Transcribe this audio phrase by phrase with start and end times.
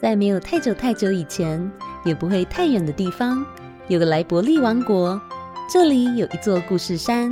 [0.00, 1.70] 在没有太久太久以前，
[2.06, 3.44] 也不会太远的地方，
[3.86, 5.20] 有个莱伯利王国。
[5.70, 7.30] 这里有一座故事山，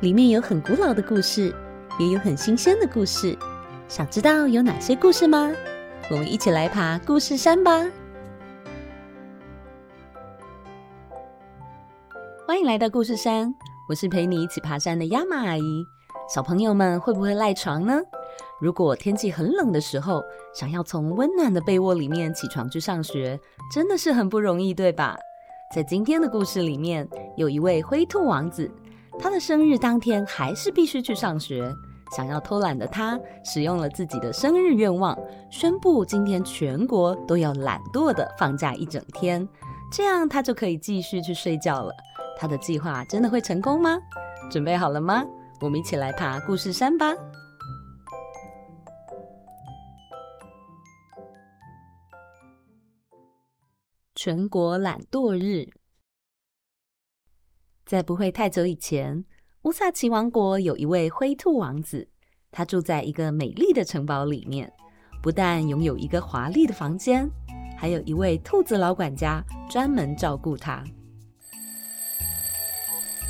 [0.00, 1.54] 里面有很古老的故事，
[2.00, 3.38] 也有很新鲜的故事。
[3.86, 5.52] 想知道有哪些故事吗？
[6.10, 7.86] 我们一起来爬故事山吧！
[12.44, 13.54] 欢迎来到故事山，
[13.88, 15.86] 我是陪你一起爬山的亚玛阿姨。
[16.28, 18.00] 小朋友们会不会赖床呢？
[18.60, 20.22] 如果天气很冷的时候，
[20.54, 23.40] 想要从温暖的被窝里面起床去上学，
[23.72, 25.16] 真的是很不容易，对吧？
[25.74, 28.70] 在今天的故事里面，有一位灰兔王子，
[29.18, 31.72] 他的生日当天还是必须去上学。
[32.14, 35.16] 想要偷懒的他，使用了自己的生日愿望，
[35.48, 39.48] 宣布今天全国都要懒惰的放假一整天，
[39.92, 41.94] 这样他就可以继续去睡觉了。
[42.36, 43.96] 他的计划真的会成功吗？
[44.50, 45.24] 准备好了吗？
[45.60, 47.14] 我们一起来爬故事山吧！
[54.22, 55.66] 全国懒惰日，
[57.86, 59.24] 在不会太久以前，
[59.62, 62.06] 乌萨奇王国有一位灰兔王子，
[62.50, 64.70] 他住在一个美丽的城堡里面，
[65.22, 67.26] 不但拥有一个华丽的房间，
[67.78, 70.84] 还有一位兔子老管家专门照顾他。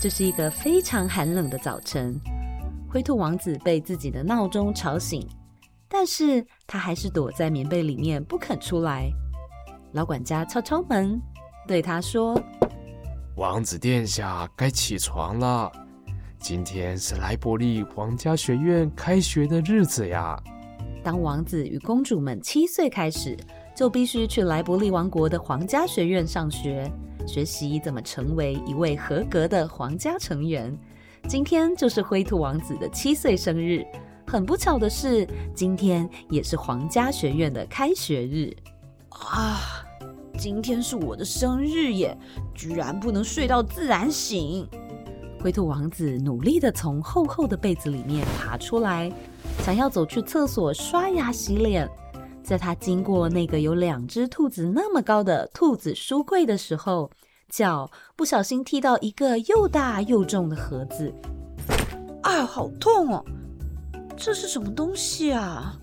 [0.00, 2.18] 这是一个非常寒冷的早晨，
[2.90, 5.28] 灰兔王子被自己的闹钟吵醒，
[5.86, 9.10] 但是他还是躲在棉被里面不肯出来。
[9.92, 11.18] 老管家敲敲门，
[11.66, 12.38] 对他说
[13.36, 15.72] ：“王子殿下，该起床了。
[16.38, 20.38] 今天是莱伯利皇家学院开学的日子呀。
[21.02, 23.34] 当王子与公主们七岁开始，
[23.74, 26.90] 就必须去莱伯利王国的皇家学院上学，
[27.26, 30.76] 学习怎么成为一位合格的皇家成员。
[31.26, 33.82] 今天就是灰兔王子的七岁生日。
[34.26, 38.54] 很不巧的是，今天也是皇家学院的开学日。”
[39.10, 39.84] 啊，
[40.38, 42.16] 今天是我的生日耶！
[42.54, 44.68] 居然不能睡到自然醒。
[45.40, 49.12] 灰兔王子努力地从厚厚的被子里面爬出来，
[49.60, 51.88] 想要走去厕所刷牙洗脸。
[52.42, 57.10] 在他经过那个有两只兔子那么高的兔子书柜的时候，
[57.48, 61.12] 脚不小心踢到一个又大又重的盒子。
[62.22, 63.24] 啊，好痛哦！
[64.16, 65.76] 这是什么东西啊？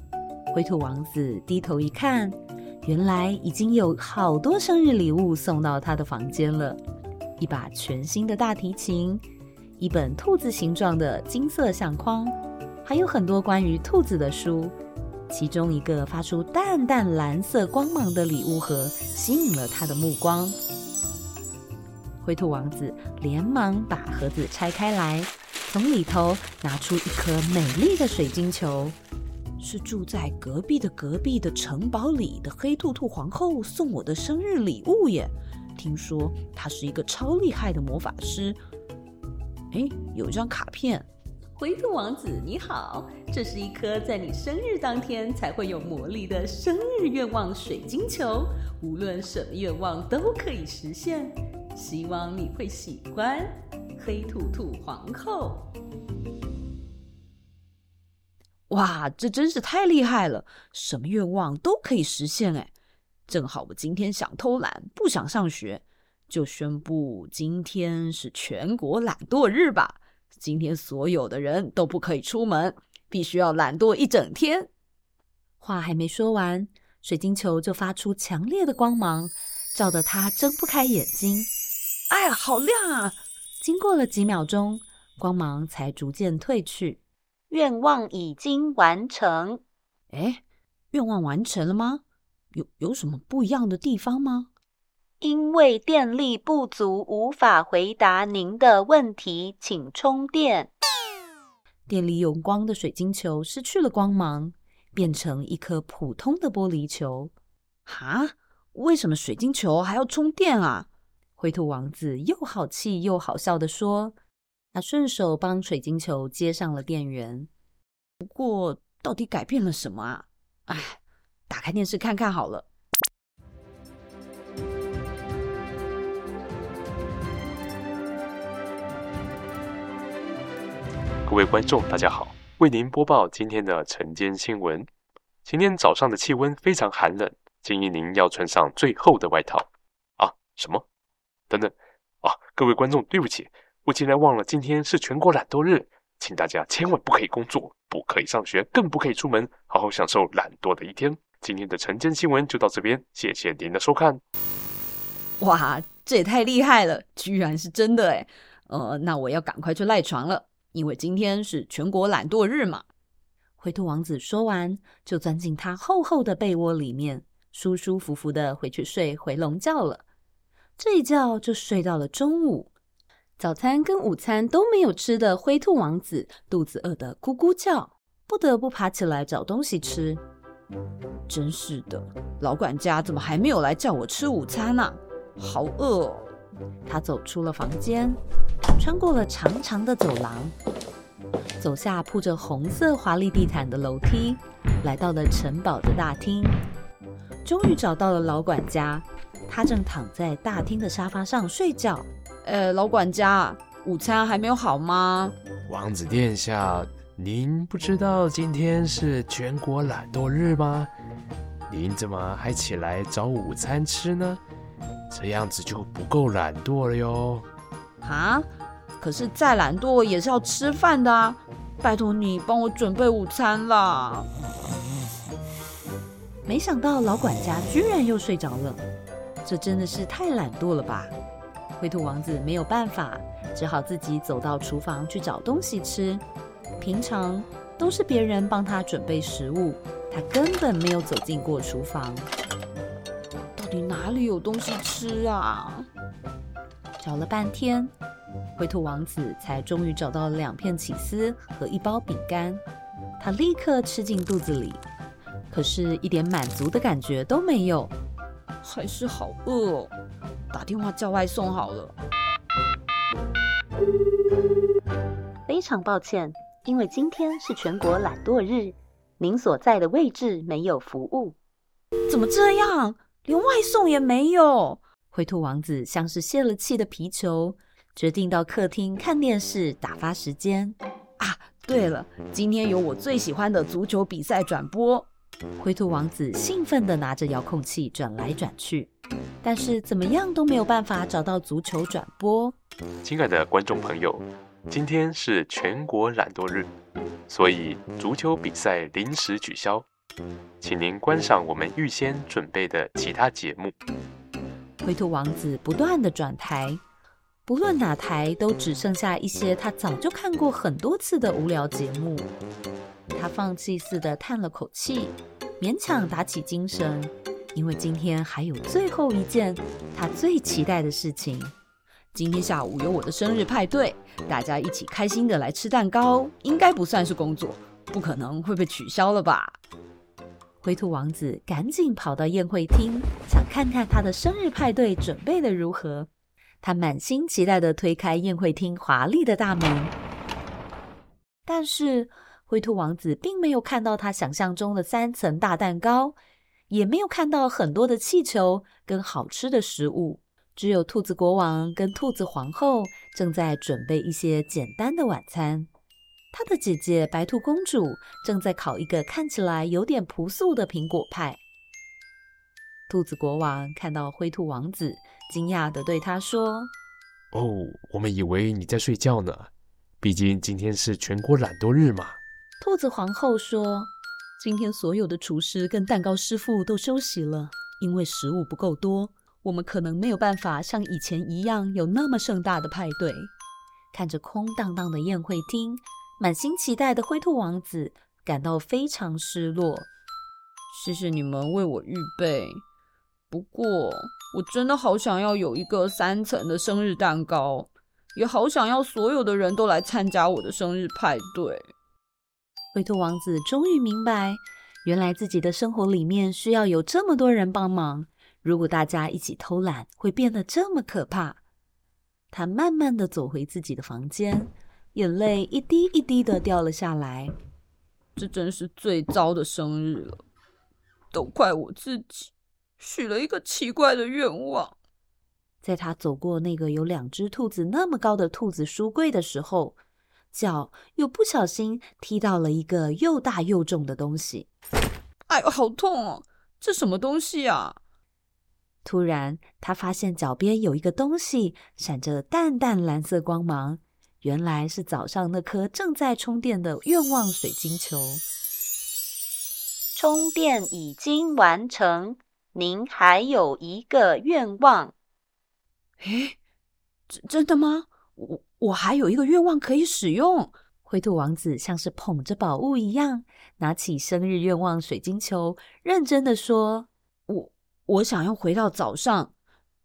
[0.54, 2.30] 灰兔王子低头一看。
[2.88, 6.76] 原来已经有好多生日礼物送到他的房间了，
[7.40, 9.20] 一把全新的大提琴，
[9.80, 12.28] 一本兔子形状的金色相框，
[12.84, 14.70] 还有很多关于兔子的书。
[15.32, 20.48] 其中一个发出淡淡蓝色光芒的礼物盒吸引了他的目光。
[22.24, 25.26] 灰兔王子连忙把盒子拆开来，
[25.72, 28.92] 从里头拿出一颗美丽的水晶球。
[29.66, 35.28] 是住在隔壁的隔壁的城堡里的黑兔兔皇后送我的生日礼物耶！
[35.76, 38.56] 听说她是一个超厉害的魔法师。
[39.74, 41.04] 哎，有一张卡片。
[41.56, 48.46] 灰兔王子你好，这是一颗在你生日当天才会有魔力的生日愿望水晶球，
[48.84, 51.34] 无论什么愿望都可以实现。
[51.76, 53.44] 希望你会喜欢，
[53.98, 55.58] 黑兔兔皇后。
[58.70, 60.46] 哇，这真是太厉害了！
[60.74, 62.72] 什么愿望都可以实现哎！
[63.28, 65.82] 正好我今天想偷懒，不想上学，
[66.28, 70.02] 就宣布今天是全国懒惰日吧。
[70.40, 72.76] 今天所有的人都不可以出门，
[73.08, 74.70] 必须要懒惰一整天。
[75.58, 76.68] 话还没说完，
[77.02, 79.30] 水晶球就发出强烈的光芒，
[79.76, 81.38] 照得他睁不开眼睛。
[82.10, 83.14] 哎呀，好亮啊！
[83.62, 84.80] 经过了几秒钟，
[85.18, 87.00] 光芒才逐渐褪去。
[87.56, 89.62] 愿望已经完成。
[90.12, 90.44] 哎，
[90.92, 92.02] 愿望完成了吗？
[92.52, 94.48] 有有什么不一样的地方吗？
[95.20, 100.74] 因为电力不足，无法回答您的问题，请充电。
[101.88, 104.52] 电力用光的水晶球失去了光芒，
[104.94, 107.30] 变成一颗普通的玻璃球。
[107.86, 108.32] 哈？
[108.74, 110.88] 为什么水晶球还要充电啊？
[111.34, 114.14] 灰兔王子又好气又好笑的说。
[114.76, 117.48] 他顺手帮水晶球接上了电源，
[118.18, 120.26] 不过到底改变了什么啊？
[120.66, 120.78] 哎，
[121.48, 122.68] 打开电视看看好了。
[131.26, 134.86] 各位观众，大家好，为您播报今天的晨间新闻。
[135.42, 139.58] 今天早上的气温非常寒冷，建议您要穿上最厚的外套。
[140.18, 140.34] 啊？
[140.58, 140.86] 什么？
[141.48, 141.72] 等等
[142.20, 142.30] 啊！
[142.54, 143.48] 各位观众，对不起。
[143.86, 145.88] 我竟然忘了，今天是全国懒惰日，
[146.20, 151.16] 请大家千万不可以工作，不可以上学，更不可以出门，好好享受懒惰的一天。
[151.40, 154.20] 今天的晨间新闻就到这边，谢谢您的收看。
[155.42, 158.28] 哇，这也太厉害了，居然是真的诶。
[158.70, 162.84] 呃，那我要赶快去赖床了，因为今天是全国懒惰日嘛。
[163.56, 170.04] 灰兔王子说完，就钻进他厚厚的被窝里面，舒舒服服的回去睡回笼觉了。
[170.76, 172.72] 这一觉就睡到了中午，
[173.38, 180.18] 早餐跟午餐都没有吃的灰兔王子，肚子饿得咕咕叫，不得不爬起来找东西吃。
[181.28, 182.02] 真是的，
[182.40, 184.94] 老管家怎么还没有来叫我吃午餐呢？
[185.38, 186.16] 好饿哦！
[186.88, 188.10] 他走出了房间，
[188.80, 190.34] 穿过了长长的走廊，
[191.60, 194.38] 走下铺着红色华丽地毯的楼梯，
[194.86, 196.42] 来到了城堡的大厅。
[197.44, 199.04] 终于找到了老管家，
[199.50, 202.00] 他正躺在大厅的沙发上睡觉。
[202.46, 203.56] 呃，老管家，
[203.86, 205.32] 午餐还没有好吗？
[205.70, 210.88] 王子殿下，您不知道今天是全国懒惰日吗？
[211.72, 214.38] 您怎么还起来找午餐吃呢？
[215.12, 217.42] 这样子就不够懒惰了哟。
[218.02, 218.42] 啊？
[219.02, 221.36] 可是再懒惰也是要吃饭的啊！
[221.82, 224.24] 拜托你帮我准备午餐啦。
[226.46, 228.76] 没想到老管家居然又睡着了，
[229.46, 231.08] 这真的是太懒惰了吧？
[231.80, 233.20] 灰兔王子没有办法，
[233.56, 236.18] 只好自己走到厨房去找东西吃。
[236.80, 237.42] 平常
[237.78, 239.74] 都是别人帮他准备食物，
[240.12, 242.14] 他根本没有走进过厨房。
[243.56, 245.74] 到底哪里有东西吃啊？
[247.00, 247.88] 找了半天，
[248.58, 252.58] 灰兔王子才终于找到了两片起司和一包饼干。
[253.22, 254.74] 他立刻吃进肚子里，
[255.52, 257.88] 可是，一点满足的感觉都没有，
[258.66, 259.90] 还是好饿哦。
[260.52, 261.96] 打电话叫外送好了。
[265.48, 266.34] 非常抱歉，
[266.66, 268.74] 因为今天是全国懒惰日，
[269.20, 271.36] 您所在的位置没有服务。
[272.10, 272.96] 怎么这样？
[273.26, 274.80] 连外送也没有。
[275.10, 277.56] 灰兔王子像是泄了气的皮球，
[277.96, 280.74] 决定到客厅看电视打发时间。
[281.18, 285.06] 啊，对了，今天有我最喜欢的足球比赛转播。
[285.60, 288.88] 灰兔王子兴奋地拿着遥控器转来转去，
[289.44, 292.54] 但是怎么样都没有办法找到足球转播。
[293.04, 294.22] 亲爱的观众朋友，
[294.70, 296.66] 今天是全国懒惰日，
[297.28, 299.84] 所以足球比赛临时取消。
[300.60, 303.72] 请您观赏我们预先准备的其他节目。
[304.86, 306.78] 灰兔王子不断地转台，
[307.48, 312.18] 不论哪台都只剩下一些他早就看过很多次的无聊节目。
[313.22, 315.10] 他放弃似的叹了口气，
[315.62, 317.08] 勉强打起精神，
[317.54, 319.56] 因为今天还有最后一件
[319.96, 321.40] 他最期待的事情。
[322.16, 323.94] 今天下午有我的生日派对，
[324.28, 327.54] 大家一起开心的来吃蛋糕，应该不算是工作，
[327.86, 329.54] 不可能会被取消了吧？
[330.62, 333.00] 灰兔王子赶紧跑到宴会厅，
[333.30, 336.08] 想看看他的生日派对准备的如何。
[336.66, 339.86] 他满心期待的推开宴会厅华丽的大门，
[341.46, 342.10] 但是
[342.44, 346.16] 灰兔王子并没有看到他想象中的三层大蛋糕，
[346.70, 350.22] 也没有看到很多的气球跟好吃的食物，
[350.56, 352.82] 只有兔子国王跟兔子皇后
[353.16, 355.68] 正在准备一些简单的晚餐。
[356.34, 357.86] 他的姐姐白兔公主
[358.26, 361.38] 正在烤一个看起来有点朴素的苹果派。
[362.88, 364.94] 兔子国王看到灰兔王子，
[365.34, 366.62] 惊讶地对他说
[367.34, 369.36] ：“哦，我们以为你在睡觉呢，
[370.00, 372.06] 毕竟今天是全国懒惰日嘛。”
[372.62, 373.84] 兔子皇后说
[374.44, 377.50] ：“今天所有的厨师跟蛋糕师傅都休息了，
[377.82, 379.10] 因为食物不够多，
[379.42, 383.14] 我们可能没有办法像以前一样有那么盛大的派对。”
[383.94, 385.76] 看着空荡荡的宴会厅。
[386.18, 387.92] 满心期待的灰兔王子
[388.24, 389.78] 感到非常失落。
[390.82, 392.48] 谢谢你们为我预备，
[393.30, 393.66] 不过
[394.36, 397.70] 我真的好想要有一个三层的生日蛋糕，
[398.18, 401.62] 也好想要所有的人都来参加我的生日派对。
[402.74, 404.36] 灰兔王子终于明白，
[404.86, 408.06] 原来自己的生活里面需要有这么多人帮忙。
[408.42, 411.38] 如果大家一起偷懒，会变得这么可怕。
[412.30, 414.48] 他慢慢的走回自己的房间。
[414.94, 417.30] 眼泪一滴一滴的掉了下来，
[418.16, 420.18] 这真是最糟的生日了，
[421.12, 422.32] 都怪我自己
[422.78, 424.78] 许了一个奇怪的愿望。
[425.62, 429.76] 在他走过那个有两只兔子那么高的兔子书柜的时候，
[430.32, 434.48] 脚又不小心踢到了一个又大又重的东西。
[435.28, 436.24] 哎呦，好痛哦！
[436.60, 437.76] 这什么东西啊？
[438.84, 443.80] 突然，他发现脚边有一个东西闪着淡淡蓝色光芒。
[444.22, 447.98] 原来是早上那颗正在充电的愿望水晶球。
[449.96, 452.18] 充电已经完成，
[452.58, 454.94] 您还有一个愿望。
[456.06, 456.38] 诶，
[457.10, 457.88] 真真的吗？
[458.16, 460.54] 我我还有一个愿望可以使用。
[460.82, 463.26] 灰兔王子像是捧着宝物一样，
[463.58, 466.88] 拿起生日愿望水晶球，认真的说
[467.28, 467.52] ：“我
[467.86, 469.34] 我想要回到早上，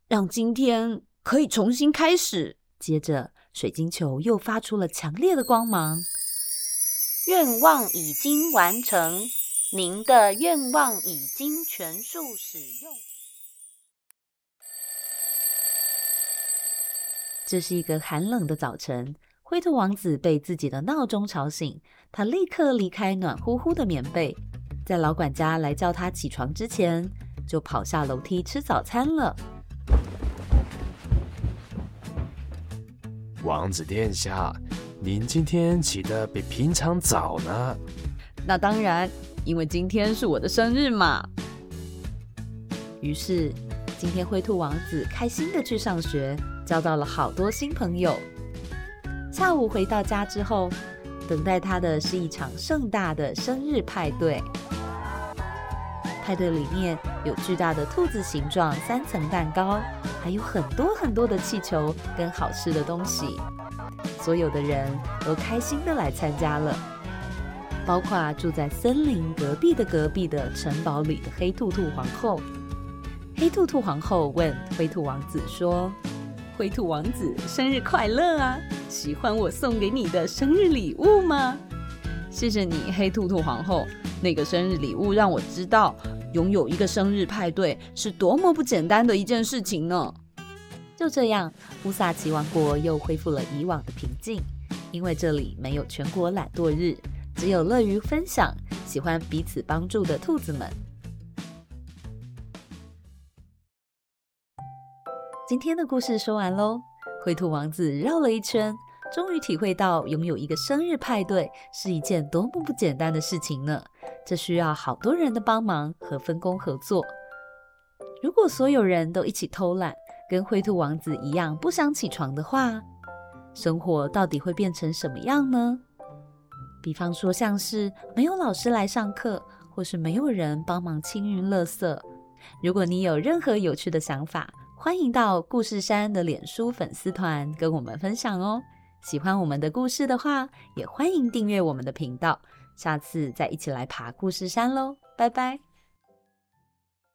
[0.06, 5.98] 让今天可以重新开始。”接着，水晶球又发出了强烈的光芒。
[7.26, 9.20] 愿望已经完成，
[9.72, 12.92] 您的愿望已经全数使用。
[17.46, 19.14] 这是一个寒冷的早晨。
[19.42, 24.36] 灰兔王子被自己的闹钟吵醒，他立刻离开暖乎乎的棉被，
[24.84, 27.08] 在老管家来叫他起床之前，
[27.46, 29.36] 就跑下楼梯吃早餐了。
[33.44, 34.52] 王子殿下，
[35.00, 37.76] 您今天起得比平常早呢？
[38.46, 39.08] 那当然，
[39.44, 41.22] 因为今天是我的生日嘛。
[43.00, 43.50] 于是，
[43.98, 48.14] 今天灰兔王子开心的去上学，交到了好多新朋友。
[49.32, 50.68] 下午回到家之后，
[51.28, 54.42] 等待他的是一场盛大的生日派对。
[56.22, 59.80] 派对里面有巨大的兔子形状三层蛋糕，
[60.22, 63.40] 还有很多很多的气球跟好吃的东西。
[64.20, 64.86] 所有的人
[65.24, 66.76] 都开心的来参加了，
[67.90, 72.40] 包括住在森林隔壁的隔壁的城堡里的黑兔兔皇后。
[73.36, 75.92] 黑兔兔皇后问灰兔王子说
[76.56, 78.56] ：“灰兔王子，生日快乐啊！”
[78.88, 81.58] 喜欢我送给你的生日礼物吗？
[82.30, 83.84] 谢谢你，黑兔兔皇后。
[84.22, 85.96] 那个生日礼物让我知道，
[86.32, 90.14] 拥有一个生日派对是多么不简单的一件事情呢。
[90.96, 94.40] 就这样，乌萨奇王国又恢复了以往的平静，
[94.92, 96.96] 因为这里没有全国懒惰日，
[97.40, 98.54] 只有乐于分享、
[98.84, 100.68] 喜欢彼此帮助的兔子们。
[105.48, 106.78] 今天的故事说完喽。
[107.24, 108.76] 灰兔王子绕了一圈，
[109.10, 113.82] 终于体会到拥有一个生日派对是一件多么不简单的事情呢。
[114.26, 117.02] 这需要好多人的帮忙和分工合作。
[118.22, 119.94] 如果所有人都一起偷懒，
[120.28, 122.82] 跟灰兔王子一样不想起床的话，
[123.54, 125.78] 生活到底会变成什么样呢？
[126.82, 132.00] 比方说，像是没有老师来上课，或是没有人帮忙清运垃圾。
[132.62, 138.62] 如果你有任何有趣的想法，欢迎到故事山的脸书粉丝团跟我们分享哦！
[139.02, 142.40] 喜欢我们的故事的话，也欢迎订阅我们的频道。
[142.76, 145.69] 下次再一起来爬故事山喽，拜拜。